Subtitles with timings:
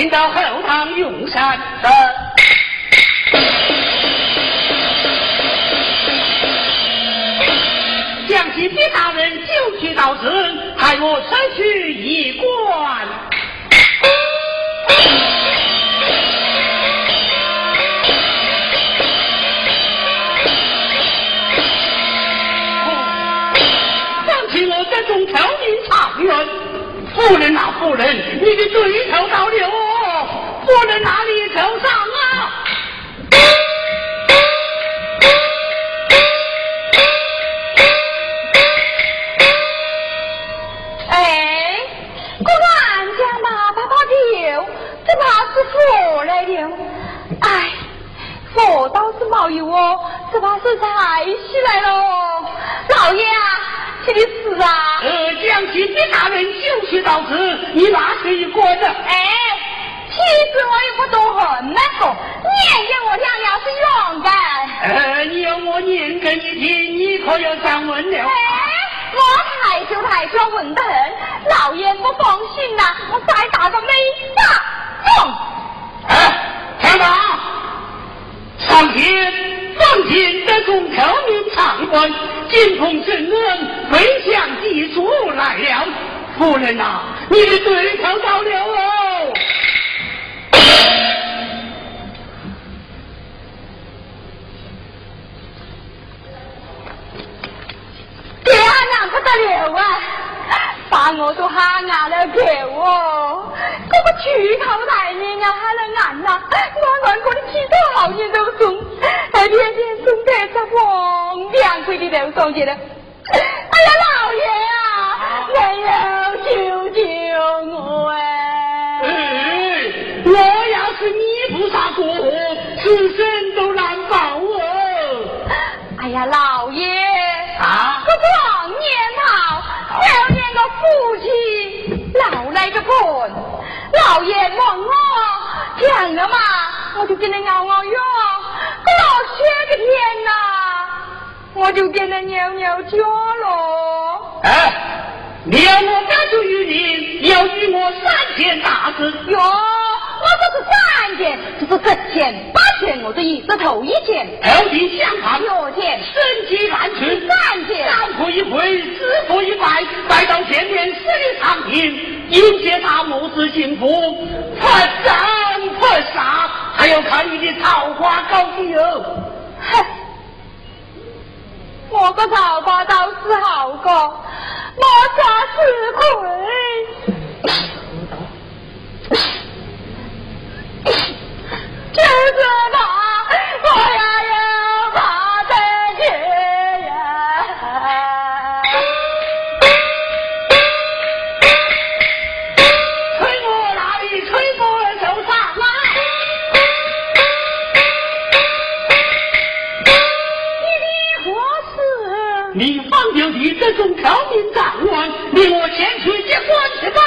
[0.00, 1.60] 进到后堂用膳。
[8.26, 10.30] 想起别大人就去到此，
[10.78, 13.06] 害我失去一官。
[24.26, 26.48] 想起我这种挑命长人，
[27.14, 29.89] 夫人啊夫人，你的罪头到了
[30.70, 32.64] 哦，夫人哪里受伤啊？
[41.10, 41.76] 哎，
[42.38, 44.64] 果然将马爸爸丢，
[45.04, 45.22] 这怕
[45.52, 46.78] 是佛来了。
[47.40, 47.72] 哎，
[48.54, 49.98] 佛倒是没有哦，
[50.32, 51.88] 这怕是财起来了。
[52.90, 53.40] 老爷啊，
[54.06, 55.00] 你的事啊？
[55.02, 58.84] 呃，将军的大人就去到此，你拿去一锅子。
[58.84, 59.26] 哎，
[60.30, 62.54] 其实我也不懂恨那个，念
[62.86, 64.32] 给我娘娘是勇敢。
[64.82, 68.18] 呃，你要我念给你听，你可要上问了。
[68.18, 68.24] 哎，
[69.12, 69.18] 我
[69.60, 70.92] 害羞害羞问得很，
[71.50, 73.88] 老爷不放心呐、我再打个没
[74.36, 74.42] 打
[75.04, 75.34] 中。
[76.06, 76.14] 哎，
[76.80, 77.06] 听到，
[78.58, 79.32] 上天
[79.78, 82.10] 放进这种挑命长官，
[82.50, 85.88] 金鹏圣恩，飞向地主来了。
[86.38, 88.99] 夫人呐、你的对头到了哦。
[99.36, 99.82] 得了啊！
[100.90, 102.40] 把我都喊俺了狗
[102.80, 103.52] 哦！
[103.90, 108.60] 这个举头大人啊，喊了俺呐，我俺我的几头好人都送，
[109.32, 110.76] 还偏偏送在这黄
[111.52, 112.72] 两块的头上去了。
[112.72, 114.42] 哎呀，老爷
[114.72, 114.76] 啊，
[115.54, 115.88] 没有
[116.44, 116.50] 救
[116.90, 117.00] 救
[117.76, 117.78] 我
[118.10, 118.18] 哎！
[119.04, 119.06] 哎，
[120.24, 121.22] 我要是你
[121.56, 122.20] 不杀过河，
[122.82, 122.84] 此
[123.16, 123.19] 生
[134.10, 134.92] 老爷问我
[135.80, 136.36] 讲了嘛，
[136.98, 138.00] 我就跟你咬咬药。
[138.82, 139.04] 可老
[139.36, 139.38] 些
[139.70, 139.86] 个天
[140.24, 140.30] 呐，
[141.54, 144.40] 我就跟他扭扭脚喽。
[144.42, 144.72] 哎，
[145.44, 149.12] 你要我表忠于你，要与我三件大事。
[149.28, 157.88] 哟，我这是三件，就是十件、八件，我这一是头一件，头顶相看，六件、身体安全，三件。
[157.88, 164.66] 三步一跪，四步一拜，拜到前面十里长亭，迎接他母子幸福，不
[165.04, 165.14] 争
[165.80, 169.04] 不杀，还要看你的桃花高低哦。
[169.72, 169.84] 哼，
[171.90, 174.84] 我个桃花倒是好个，莫
[175.16, 175.22] 啥
[175.54, 175.58] 吃
[175.96, 176.00] 亏。
[202.52, 207.00] 你方有你这种条民大官，你我前去接官去吧。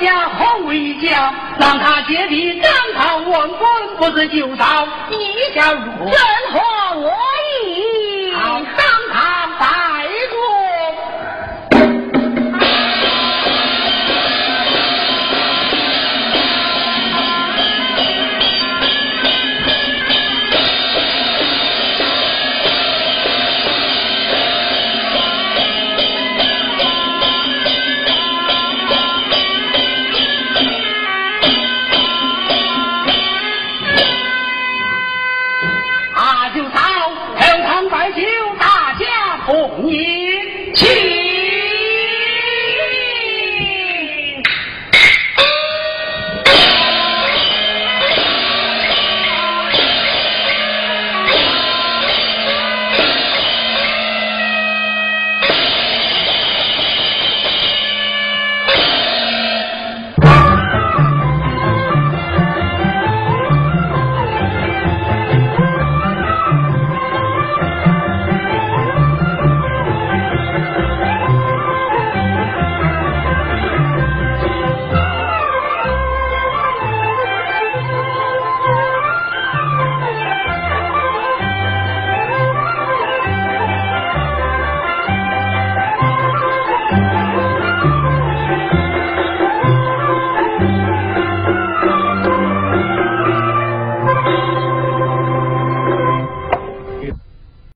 [0.00, 6.14] 家好为一家，让他借力张唐文官，不是就到一家如正
[6.52, 6.60] 合
[7.00, 7.10] 我